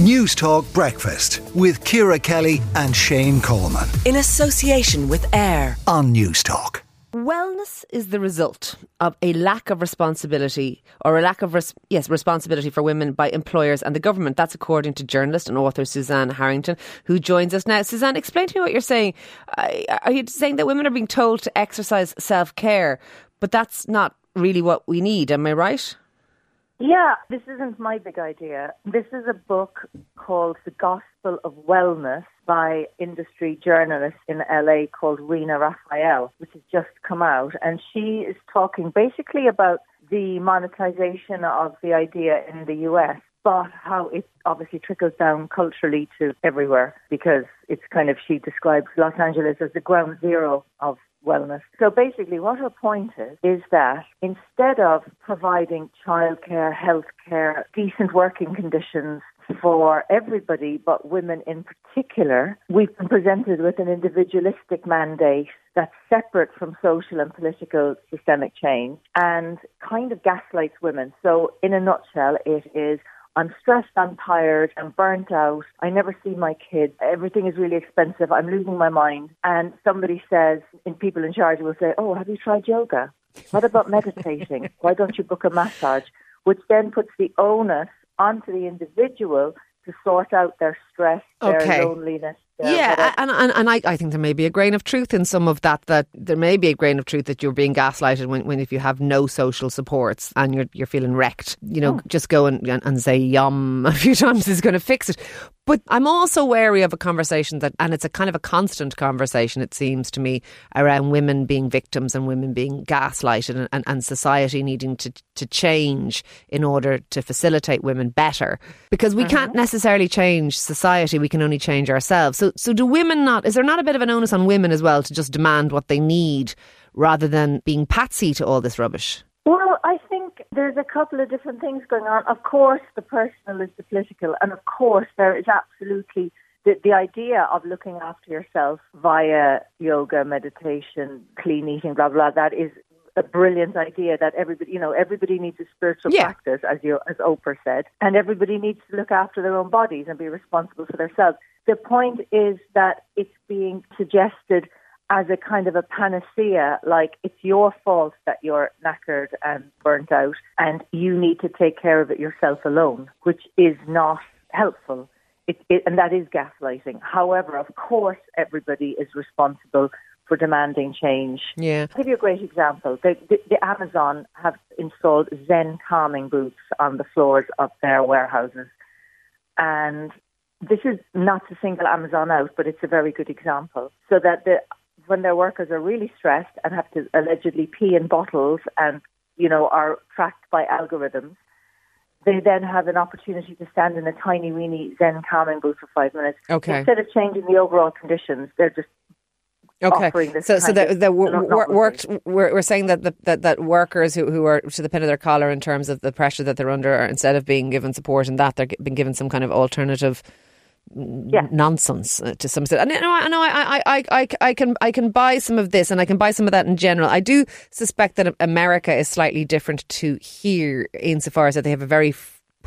News 0.00 0.36
Talk 0.36 0.64
Breakfast 0.72 1.40
with 1.56 1.82
Ciara 1.82 2.20
Kelly 2.20 2.62
and 2.76 2.94
Shane 2.94 3.40
Coleman. 3.40 3.88
In 4.06 4.14
association 4.14 5.08
with 5.08 5.26
AIR 5.34 5.76
on 5.88 6.12
News 6.12 6.44
Talk. 6.44 6.84
Wellness 7.12 7.84
is 7.90 8.10
the 8.10 8.20
result 8.20 8.76
of 9.00 9.16
a 9.22 9.32
lack 9.32 9.70
of 9.70 9.80
responsibility 9.80 10.84
or 11.04 11.18
a 11.18 11.20
lack 11.20 11.42
of 11.42 11.52
res- 11.52 11.74
yes 11.90 12.08
responsibility 12.08 12.70
for 12.70 12.80
women 12.80 13.10
by 13.12 13.28
employers 13.30 13.82
and 13.82 13.92
the 13.96 13.98
government. 13.98 14.36
That's 14.36 14.54
according 14.54 14.94
to 14.94 15.02
journalist 15.04 15.48
and 15.48 15.58
author 15.58 15.84
Suzanne 15.84 16.30
Harrington, 16.30 16.76
who 17.02 17.18
joins 17.18 17.52
us 17.52 17.66
now. 17.66 17.82
Suzanne, 17.82 18.14
explain 18.14 18.46
to 18.46 18.54
me 18.54 18.60
what 18.60 18.70
you're 18.70 18.80
saying. 18.80 19.14
Are 19.56 20.12
you 20.12 20.22
saying 20.28 20.56
that 20.56 20.66
women 20.68 20.86
are 20.86 20.90
being 20.90 21.08
told 21.08 21.42
to 21.42 21.58
exercise 21.58 22.14
self 22.20 22.54
care, 22.54 23.00
but 23.40 23.50
that's 23.50 23.88
not 23.88 24.14
really 24.36 24.62
what 24.62 24.86
we 24.86 25.00
need? 25.00 25.32
Am 25.32 25.44
I 25.44 25.54
right? 25.54 25.96
Yeah, 26.80 27.14
this 27.28 27.40
isn't 27.52 27.80
my 27.80 27.98
big 27.98 28.20
idea. 28.20 28.72
This 28.84 29.06
is 29.12 29.24
a 29.28 29.34
book 29.34 29.88
called 30.16 30.56
The 30.64 30.70
Gospel 30.70 31.38
of 31.42 31.52
Wellness 31.68 32.24
by 32.46 32.84
industry 33.00 33.58
journalist 33.62 34.16
in 34.28 34.42
LA 34.48 34.86
called 34.86 35.18
Rina 35.18 35.58
Raphael, 35.58 36.32
which 36.38 36.50
has 36.52 36.62
just 36.70 37.02
come 37.06 37.20
out. 37.20 37.54
And 37.62 37.80
she 37.92 38.24
is 38.28 38.36
talking 38.52 38.92
basically 38.94 39.48
about 39.48 39.80
the 40.08 40.38
monetization 40.38 41.42
of 41.44 41.74
the 41.82 41.94
idea 41.94 42.44
in 42.48 42.64
the 42.66 42.88
US, 42.88 43.20
but 43.42 43.70
how 43.72 44.08
it 44.10 44.28
obviously 44.46 44.78
trickles 44.78 45.12
down 45.18 45.48
culturally 45.48 46.08
to 46.20 46.32
everywhere 46.44 46.94
because 47.10 47.44
it's 47.68 47.82
kind 47.92 48.08
of, 48.08 48.18
she 48.24 48.38
describes 48.38 48.86
Los 48.96 49.14
Angeles 49.18 49.56
as 49.60 49.70
the 49.74 49.80
ground 49.80 50.18
zero 50.20 50.64
of 50.78 50.96
wellness. 51.26 51.60
So 51.78 51.90
basically, 51.90 52.38
what 52.40 52.58
her 52.58 52.70
point 52.70 53.12
is, 53.18 53.38
is 53.42 53.62
that 53.70 54.04
instead 54.22 54.80
of 54.80 55.02
providing 55.20 55.90
childcare, 56.06 56.74
healthcare, 56.74 57.64
decent 57.74 58.14
working 58.14 58.54
conditions 58.54 59.22
for 59.62 60.04
everybody, 60.10 60.76
but 60.76 61.08
women 61.08 61.42
in 61.46 61.64
particular, 61.64 62.58
we've 62.68 62.94
been 62.98 63.08
presented 63.08 63.60
with 63.60 63.78
an 63.78 63.88
individualistic 63.88 64.86
mandate 64.86 65.48
that's 65.74 65.92
separate 66.08 66.50
from 66.58 66.76
social 66.82 67.20
and 67.20 67.32
political 67.32 67.94
systemic 68.10 68.52
change 68.54 68.98
and 69.16 69.58
kind 69.86 70.12
of 70.12 70.22
gaslights 70.22 70.74
women. 70.82 71.12
So, 71.22 71.54
in 71.62 71.72
a 71.72 71.80
nutshell, 71.80 72.36
it 72.44 72.70
is 72.74 73.00
I'm 73.38 73.54
stressed, 73.60 73.96
I'm 73.96 74.16
tired, 74.16 74.72
I'm 74.76 74.90
burnt 74.90 75.30
out, 75.30 75.62
I 75.78 75.90
never 75.90 76.16
see 76.24 76.30
my 76.30 76.56
kids, 76.70 76.94
everything 77.00 77.46
is 77.46 77.56
really 77.56 77.76
expensive, 77.76 78.32
I'm 78.32 78.48
losing 78.50 78.76
my 78.76 78.88
mind. 78.88 79.30
And 79.44 79.72
somebody 79.84 80.20
says, 80.28 80.58
and 80.84 80.98
people 80.98 81.22
in 81.22 81.32
charge 81.32 81.60
will 81.60 81.76
say, 81.78 81.94
Oh, 81.96 82.14
have 82.14 82.28
you 82.28 82.36
tried 82.36 82.66
yoga? 82.66 83.12
What 83.52 83.62
about 83.62 83.88
meditating? 83.88 84.70
Why 84.80 84.94
don't 84.94 85.16
you 85.16 85.22
book 85.22 85.44
a 85.44 85.50
massage? 85.50 86.02
Which 86.42 86.58
then 86.68 86.90
puts 86.90 87.10
the 87.16 87.32
onus 87.38 87.88
onto 88.18 88.50
the 88.50 88.66
individual 88.66 89.54
to 89.84 89.92
sort 90.02 90.32
out 90.32 90.58
their 90.58 90.76
stress, 90.92 91.22
their 91.40 91.62
okay. 91.62 91.84
loneliness, 91.84 92.38
yeah, 92.60 92.94
uh, 92.98 93.12
and, 93.18 93.30
and 93.30 93.52
and 93.52 93.70
I, 93.70 93.80
I 93.84 93.96
think 93.96 94.10
there 94.10 94.20
may 94.20 94.32
be 94.32 94.44
a 94.44 94.50
grain 94.50 94.74
of 94.74 94.82
truth 94.82 95.14
in 95.14 95.24
some 95.24 95.46
of 95.46 95.60
that. 95.60 95.82
That 95.86 96.08
there 96.12 96.36
may 96.36 96.56
be 96.56 96.68
a 96.68 96.74
grain 96.74 96.98
of 96.98 97.04
truth 97.04 97.26
that 97.26 97.42
you're 97.42 97.52
being 97.52 97.74
gaslighted 97.74 98.26
when, 98.26 98.44
when 98.44 98.58
if 98.58 98.72
you 98.72 98.80
have 98.80 99.00
no 99.00 99.26
social 99.26 99.70
supports 99.70 100.32
and 100.34 100.54
you're 100.54 100.66
you're 100.72 100.86
feeling 100.86 101.14
wrecked. 101.14 101.56
You 101.62 101.80
know, 101.80 101.94
oh. 101.94 102.00
just 102.08 102.28
go 102.28 102.46
and, 102.46 102.66
and 102.68 103.00
say 103.00 103.16
yum 103.16 103.86
a 103.88 103.92
few 103.92 104.14
times 104.14 104.48
is 104.48 104.60
going 104.60 104.74
to 104.74 104.80
fix 104.80 105.08
it. 105.08 105.18
But 105.68 105.82
I'm 105.88 106.06
also 106.06 106.46
wary 106.46 106.80
of 106.80 106.94
a 106.94 106.96
conversation 106.96 107.58
that, 107.58 107.74
and 107.78 107.92
it's 107.92 108.04
a 108.04 108.08
kind 108.08 108.30
of 108.30 108.34
a 108.34 108.38
constant 108.38 108.96
conversation, 108.96 109.60
it 109.60 109.74
seems 109.74 110.10
to 110.12 110.20
me, 110.20 110.40
around 110.74 111.10
women 111.10 111.44
being 111.44 111.68
victims 111.68 112.14
and 112.14 112.26
women 112.26 112.54
being 112.54 112.86
gaslighted 112.86 113.54
and, 113.54 113.68
and, 113.70 113.84
and 113.86 114.02
society 114.02 114.62
needing 114.62 114.96
to, 114.96 115.12
to 115.34 115.46
change 115.46 116.24
in 116.48 116.64
order 116.64 117.00
to 117.10 117.20
facilitate 117.20 117.84
women 117.84 118.08
better. 118.08 118.58
Because 118.88 119.14
we 119.14 119.24
uh-huh. 119.24 119.30
can't 119.30 119.54
necessarily 119.54 120.08
change 120.08 120.58
society, 120.58 121.18
we 121.18 121.28
can 121.28 121.42
only 121.42 121.58
change 121.58 121.90
ourselves. 121.90 122.38
So, 122.38 122.50
so 122.56 122.72
do 122.72 122.86
women 122.86 123.26
not, 123.26 123.44
is 123.44 123.52
there 123.52 123.62
not 123.62 123.78
a 123.78 123.84
bit 123.84 123.94
of 123.94 124.00
an 124.00 124.08
onus 124.08 124.32
on 124.32 124.46
women 124.46 124.72
as 124.72 124.82
well 124.82 125.02
to 125.02 125.12
just 125.12 125.32
demand 125.32 125.70
what 125.70 125.88
they 125.88 126.00
need 126.00 126.54
rather 126.94 127.28
than 127.28 127.60
being 127.66 127.84
patsy 127.84 128.32
to 128.32 128.46
all 128.46 128.62
this 128.62 128.78
rubbish? 128.78 129.22
Well, 130.58 130.66
I 130.66 130.70
think 130.70 130.76
there's 130.76 130.86
a 130.86 130.92
couple 130.92 131.20
of 131.20 131.30
different 131.30 131.60
things 131.60 131.82
going 131.88 132.04
on. 132.04 132.26
Of 132.26 132.42
course, 132.42 132.80
the 132.96 133.02
personal 133.02 133.60
is 133.60 133.70
the 133.76 133.82
political, 133.82 134.34
and 134.40 134.52
of 134.52 134.64
course, 134.64 135.06
there 135.16 135.36
is 135.36 135.44
absolutely 135.48 136.32
the, 136.64 136.74
the 136.82 136.92
idea 136.92 137.48
of 137.52 137.64
looking 137.64 137.98
after 138.02 138.30
yourself 138.30 138.80
via 138.94 139.60
yoga, 139.78 140.24
meditation, 140.24 141.24
clean 141.38 141.68
eating, 141.68 141.94
blah 141.94 142.08
blah. 142.08 142.30
That 142.30 142.52
is 142.52 142.70
a 143.16 143.22
brilliant 143.22 143.76
idea 143.76 144.16
that 144.18 144.34
everybody, 144.36 144.70
you 144.72 144.78
know, 144.78 144.92
everybody 144.92 145.38
needs 145.38 145.58
a 145.60 145.64
spiritual 145.76 146.12
yeah. 146.12 146.24
practice, 146.24 146.60
as 146.70 146.78
you, 146.82 146.98
as 147.08 147.16
Oprah 147.16 147.56
said, 147.64 147.84
and 148.00 148.16
everybody 148.16 148.58
needs 148.58 148.80
to 148.90 148.96
look 148.96 149.10
after 149.10 149.42
their 149.42 149.56
own 149.56 149.70
bodies 149.70 150.06
and 150.08 150.18
be 150.18 150.28
responsible 150.28 150.86
for 150.86 150.96
themselves. 150.96 151.36
The 151.66 151.76
point 151.76 152.20
is 152.32 152.58
that 152.74 153.04
it's 153.16 153.30
being 153.48 153.84
suggested 153.96 154.68
as 155.10 155.26
a 155.30 155.36
kind 155.36 155.66
of 155.66 155.74
a 155.74 155.82
panacea, 155.82 156.78
like 156.86 157.16
it's 157.22 157.38
your 157.42 157.74
fault 157.84 158.14
that 158.26 158.38
you're 158.42 158.70
knackered 158.84 159.28
and 159.44 159.64
burnt 159.82 160.12
out, 160.12 160.36
and 160.58 160.84
you 160.92 161.18
need 161.18 161.40
to 161.40 161.48
take 161.48 161.80
care 161.80 162.00
of 162.00 162.10
it 162.10 162.20
yourself 162.20 162.58
alone, 162.64 163.10
which 163.22 163.42
is 163.56 163.76
not 163.86 164.18
helpful. 164.50 165.08
It, 165.46 165.58
it, 165.70 165.82
and 165.86 165.96
that 165.96 166.12
is 166.12 166.26
gaslighting. 166.28 167.00
However, 167.00 167.56
of 167.56 167.74
course, 167.74 168.18
everybody 168.36 168.96
is 168.98 169.08
responsible 169.14 169.88
for 170.26 170.36
demanding 170.36 170.94
change. 171.00 171.40
Yeah. 171.56 171.86
I'll 171.90 171.96
give 171.96 172.08
you 172.08 172.14
a 172.14 172.18
great 172.18 172.42
example. 172.42 172.98
The, 173.02 173.16
the, 173.30 173.40
the 173.48 173.64
Amazon 173.64 174.26
have 174.34 174.56
installed 174.76 175.30
Zen 175.46 175.78
calming 175.88 176.28
booths 176.28 176.56
on 176.78 176.98
the 176.98 177.04
floors 177.14 177.46
of 177.58 177.70
their 177.80 178.02
warehouses. 178.02 178.66
And 179.56 180.12
this 180.60 180.80
is 180.84 180.98
not 181.14 181.48
to 181.48 181.56
single 181.62 181.86
Amazon 181.86 182.30
out, 182.30 182.50
but 182.58 182.66
it's 182.66 182.82
a 182.82 182.86
very 182.86 183.10
good 183.10 183.30
example. 183.30 183.90
So 184.10 184.20
that 184.22 184.44
the 184.44 184.60
when 185.08 185.22
their 185.22 185.36
workers 185.36 185.70
are 185.70 185.80
really 185.80 186.12
stressed 186.16 186.56
and 186.62 186.72
have 186.74 186.90
to 186.92 187.06
allegedly 187.14 187.66
pee 187.66 187.94
in 187.94 188.06
bottles 188.06 188.60
and, 188.78 189.00
you 189.36 189.48
know, 189.48 189.68
are 189.68 189.98
tracked 190.14 190.44
by 190.50 190.64
algorithms, 190.66 191.36
they 192.24 192.40
then 192.40 192.62
have 192.62 192.88
an 192.88 192.96
opportunity 192.96 193.54
to 193.54 193.66
stand 193.72 193.96
in 193.96 194.06
a 194.06 194.12
tiny, 194.12 194.52
weeny 194.52 194.94
Zen 194.98 195.22
calming 195.28 195.60
booth 195.60 195.76
for 195.78 195.88
five 195.94 196.14
minutes. 196.14 196.38
Okay. 196.50 196.78
Instead 196.78 196.98
of 196.98 197.06
changing 197.12 197.46
the 197.46 197.56
overall 197.56 197.90
conditions, 197.90 198.50
they're 198.56 198.70
just 198.70 198.88
Okay, 199.80 200.10
so 200.40 200.58
so 200.58 200.72
that, 200.72 200.98
that 200.98 201.14
worked. 201.14 202.04
We're, 202.24 202.52
we're 202.52 202.62
saying 202.62 202.86
that 202.86 203.02
the, 203.02 203.14
that 203.22 203.42
that 203.42 203.60
workers 203.60 204.12
who, 204.12 204.28
who 204.28 204.44
are 204.44 204.60
to 204.60 204.82
the 204.82 204.88
pin 204.88 205.02
of 205.02 205.06
their 205.06 205.16
collar 205.16 205.50
in 205.50 205.60
terms 205.60 205.88
of 205.88 206.00
the 206.00 206.10
pressure 206.10 206.42
that 206.42 206.56
they're 206.56 206.68
under, 206.68 206.92
instead 207.04 207.36
of 207.36 207.44
being 207.44 207.70
given 207.70 207.92
support 207.92 208.26
and 208.26 208.40
that 208.40 208.56
they're 208.56 208.66
being 208.82 208.96
given 208.96 209.14
some 209.14 209.28
kind 209.28 209.44
of 209.44 209.52
alternative 209.52 210.20
yeah. 210.94 211.46
nonsense 211.50 212.20
uh, 212.20 212.34
to 212.38 212.48
some 212.48 212.62
extent. 212.62 212.82
And 212.82 212.90
you 212.90 213.00
know, 213.00 213.12
I 213.12 213.28
know 213.28 213.40
I, 213.40 213.82
I, 213.86 214.04
I, 214.10 214.28
I 214.40 214.54
can 214.54 214.74
I 214.80 214.92
can 214.92 215.10
buy 215.10 215.38
some 215.38 215.58
of 215.58 215.70
this, 215.70 215.90
and 215.90 216.00
I 216.00 216.04
can 216.04 216.16
buy 216.16 216.30
some 216.30 216.46
of 216.46 216.52
that 216.52 216.66
in 216.66 216.76
general. 216.76 217.08
I 217.08 217.20
do 217.20 217.44
suspect 217.70 218.16
that 218.16 218.34
America 218.40 218.94
is 218.94 219.08
slightly 219.08 219.44
different 219.44 219.88
to 219.88 220.18
here, 220.20 220.88
insofar 221.00 221.48
as 221.48 221.54
that 221.54 221.64
they 221.64 221.70
have 221.70 221.82
a 221.82 221.86
very 221.86 222.12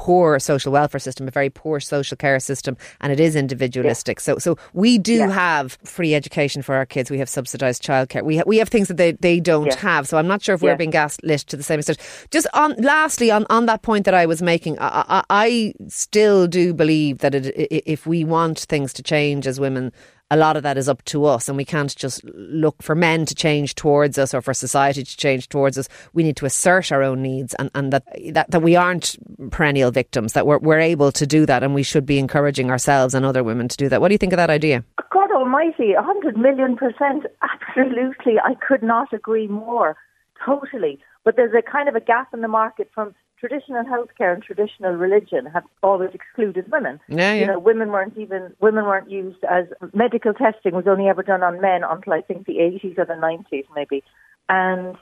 poor 0.01 0.39
social 0.39 0.71
welfare 0.71 0.97
system, 0.99 1.27
a 1.27 1.31
very 1.31 1.51
poor 1.51 1.79
social 1.79 2.17
care 2.17 2.39
system, 2.39 2.75
and 3.01 3.13
it 3.13 3.19
is 3.19 3.35
individualistic. 3.35 4.17
Yeah. 4.17 4.23
So, 4.23 4.37
so 4.39 4.57
we 4.73 4.97
do 4.97 5.13
yeah. 5.13 5.29
have 5.29 5.77
free 5.83 6.15
education 6.15 6.63
for 6.63 6.73
our 6.73 6.87
kids. 6.87 7.11
We 7.11 7.19
have 7.19 7.29
subsidised 7.29 7.83
childcare. 7.83 8.23
We 8.23 8.37
ha- 8.37 8.47
we 8.47 8.57
have 8.57 8.69
things 8.69 8.87
that 8.87 8.97
they, 8.97 9.11
they 9.11 9.39
don't 9.39 9.67
yeah. 9.67 9.77
have. 9.77 10.07
So 10.07 10.17
I'm 10.17 10.25
not 10.25 10.41
sure 10.41 10.55
if 10.55 10.63
we're 10.63 10.75
being 10.75 10.89
gaslit 10.89 11.41
to 11.41 11.55
the 11.55 11.61
same 11.61 11.77
extent. 11.77 11.99
Just 12.31 12.47
on 12.55 12.73
lastly 12.79 13.29
on, 13.29 13.45
on 13.51 13.67
that 13.67 13.83
point 13.83 14.05
that 14.05 14.15
I 14.15 14.25
was 14.25 14.41
making, 14.41 14.79
I, 14.79 15.05
I, 15.07 15.23
I 15.29 15.73
still 15.87 16.47
do 16.47 16.73
believe 16.73 17.19
that 17.19 17.35
it, 17.35 17.53
if 17.85 18.07
we 18.07 18.23
want 18.23 18.61
things 18.61 18.93
to 18.93 19.03
change 19.03 19.45
as 19.45 19.59
women 19.59 19.91
a 20.31 20.37
lot 20.37 20.55
of 20.55 20.63
that 20.63 20.77
is 20.77 20.87
up 20.87 21.03
to 21.03 21.25
us 21.25 21.49
and 21.49 21.57
we 21.57 21.65
can't 21.65 21.93
just 21.95 22.23
look 22.23 22.81
for 22.81 22.95
men 22.95 23.25
to 23.25 23.35
change 23.35 23.75
towards 23.75 24.17
us 24.17 24.33
or 24.33 24.41
for 24.41 24.53
society 24.53 25.03
to 25.03 25.17
change 25.17 25.49
towards 25.49 25.77
us. 25.77 25.89
We 26.13 26.23
need 26.23 26.37
to 26.37 26.45
assert 26.45 26.91
our 26.91 27.03
own 27.03 27.21
needs 27.21 27.53
and, 27.55 27.69
and 27.75 27.91
that, 27.91 28.05
that, 28.33 28.49
that 28.49 28.61
we 28.61 28.77
aren't 28.77 29.17
perennial 29.51 29.91
victims, 29.91 30.31
that 30.33 30.47
we're, 30.47 30.59
we're 30.59 30.79
able 30.79 31.11
to 31.11 31.27
do 31.27 31.45
that 31.45 31.63
and 31.63 31.75
we 31.75 31.83
should 31.83 32.05
be 32.05 32.17
encouraging 32.17 32.71
ourselves 32.71 33.13
and 33.13 33.25
other 33.25 33.43
women 33.43 33.67
to 33.67 33.75
do 33.75 33.89
that. 33.89 33.99
What 33.99 34.07
do 34.07 34.13
you 34.13 34.17
think 34.17 34.31
of 34.31 34.37
that 34.37 34.49
idea? 34.49 34.85
God 35.11 35.31
almighty, 35.33 35.93
100 35.95 36.37
million 36.37 36.77
percent. 36.77 37.25
Absolutely. 37.41 38.39
I 38.41 38.55
could 38.65 38.81
not 38.81 39.11
agree 39.11 39.47
more. 39.47 39.97
Totally. 40.45 40.99
But 41.25 41.35
there's 41.35 41.53
a 41.53 41.61
kind 41.61 41.89
of 41.89 41.95
a 41.95 41.99
gap 41.99 42.33
in 42.33 42.39
the 42.39 42.47
market 42.47 42.89
from 42.95 43.13
traditional 43.41 43.83
healthcare 43.83 44.33
and 44.33 44.43
traditional 44.43 44.93
religion 44.93 45.47
have 45.47 45.63
always 45.81 46.11
excluded 46.13 46.71
women. 46.71 46.99
Yeah, 47.09 47.33
yeah. 47.33 47.41
You 47.41 47.47
know, 47.47 47.59
women 47.59 47.89
weren't 47.89 48.15
even 48.15 48.53
women 48.61 48.85
weren't 48.85 49.09
used 49.09 49.43
as 49.43 49.65
medical 49.93 50.33
testing 50.33 50.75
was 50.75 50.85
only 50.87 51.07
ever 51.09 51.23
done 51.23 51.41
on 51.41 51.59
men 51.59 51.81
until 51.83 52.13
I 52.13 52.21
think 52.21 52.45
the 52.45 52.57
80s 52.57 52.99
or 52.99 53.05
the 53.05 53.13
90s 53.13 53.65
maybe, 53.75 54.03
and 54.47 54.95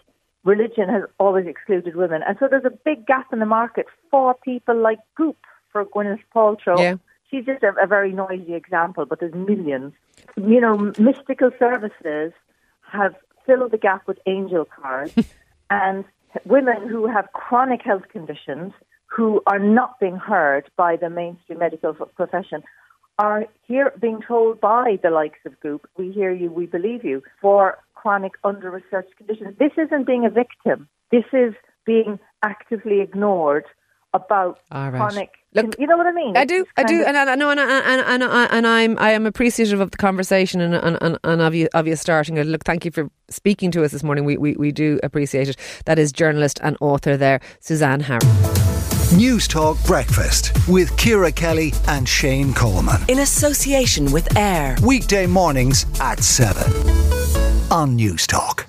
religion 0.45 0.88
has 0.88 1.03
always 1.19 1.47
excluded 1.47 1.97
women. 1.97 2.21
And 2.25 2.38
so 2.39 2.47
there's 2.50 2.63
a 2.63 2.77
big 2.86 3.06
gap 3.06 3.33
in 3.33 3.39
the 3.39 3.45
market 3.45 3.88
for 4.09 4.33
people 4.36 4.81
like 4.81 5.00
Goop 5.15 5.38
for 5.74 5.83
Gwyneth 5.83 6.24
Paltrow. 6.33 6.80
Yeah. 6.80 6.95
She's 7.30 7.45
just 7.45 7.62
a, 7.62 7.74
a 7.83 7.88
very 7.88 8.13
noisy 8.13 8.53
example, 8.53 9.06
but 9.06 9.19
there's 9.19 9.36
millions. 9.36 9.91
You 10.38 10.62
know, 10.62 10.94
mystical 10.97 11.51
services 11.59 12.31
have 12.89 13.15
filled 13.45 13.71
the 13.71 13.77
gap 13.77 14.07
with 14.07 14.18
angel 14.25 14.65
cards, 14.65 15.13
and 15.69 16.06
women 16.46 16.88
who 16.88 17.08
have 17.08 17.31
chronic 17.34 17.81
health 17.81 18.08
conditions 18.12 18.74
who 19.08 19.42
are 19.48 19.60
not 19.60 20.00
being 20.00 20.18
heard 20.18 20.70
by 20.78 20.96
the 20.96 21.10
mainstream 21.10 21.60
medical 21.60 21.94
profession 21.94 22.64
are 23.18 23.46
here 23.68 23.92
being 24.00 24.22
told 24.26 24.62
by 24.62 24.98
the 25.04 25.10
likes 25.10 25.40
of 25.46 25.60
Goop, 25.60 25.90
we 25.98 26.12
hear 26.12 26.31
you, 26.31 26.50
we 26.52 26.66
believe 26.66 27.04
you, 27.04 27.22
for 27.42 27.80
chronic 27.94 28.34
under-researched 28.44 29.16
conditions. 29.18 29.56
This 29.60 29.74
isn't 29.78 30.08
being 30.08 30.26
a 30.26 30.30
victim. 30.30 30.88
This 31.12 31.26
is 31.34 31.54
being 31.86 32.18
actively 32.44 33.02
ignored 33.02 33.66
about 34.14 34.60
right. 34.72 34.92
chronic. 34.92 35.32
Look, 35.54 35.75
you 35.80 35.88
know 35.88 35.98
what 35.98 36.06
I 36.06 36.12
mean? 36.12 36.38
I 36.38 36.46
do, 36.46 36.63
I 36.78 36.84
do, 36.84 37.04
and 37.04 37.18
I 37.18 37.34
know, 37.34 37.50
and, 37.50 37.60
and, 37.60 38.01
and, 38.01 38.24
I 38.24 38.46
and, 38.46 38.68
I'm 38.68 39.00
I 39.00 39.12
am 39.12 39.25
appreciative 39.25 39.80
of 39.80 39.90
the 39.90 39.98
conversation 39.98 40.62
and 40.62 40.75
and, 40.75 41.18
and 41.24 41.42
of 41.42 41.56
you 41.56 41.68
of 41.74 41.88
you 41.88 41.96
starting 41.96 42.38
it. 42.38 42.46
Look, 42.46 42.63
thank 42.66 42.86
you 42.86 42.92
for 42.92 43.10
speaking 43.30 43.72
to 43.72 43.84
us 43.84 43.92
this 43.92 44.04
morning. 44.04 44.25
We 44.25 44.38
we, 44.38 44.56
we 44.57 44.72
do 44.72 45.00
appreciate 45.01 45.50
it. 45.50 45.57
That 45.86 45.98
is 45.98 46.12
journalist 46.12 46.60
and 46.62 46.78
author 46.81 47.18
there, 47.18 47.40
Suzanne 47.62 48.01
Harris. 48.01 49.12
News 49.12 49.48
Talk 49.48 49.84
Breakfast 49.86 50.51
with 50.68 50.96
Ciara 50.96 51.31
Kelly 51.31 51.74
and 51.88 52.07
Shane 52.07 52.54
Coleman. 52.54 53.01
In 53.07 53.19
association 53.19 54.12
with 54.12 54.38
AIR. 54.38 54.75
Weekday 54.84 55.25
mornings 55.25 55.88
at 56.00 56.24
7 56.24 56.62
on 57.72 57.98
Newstalk. 57.98 58.69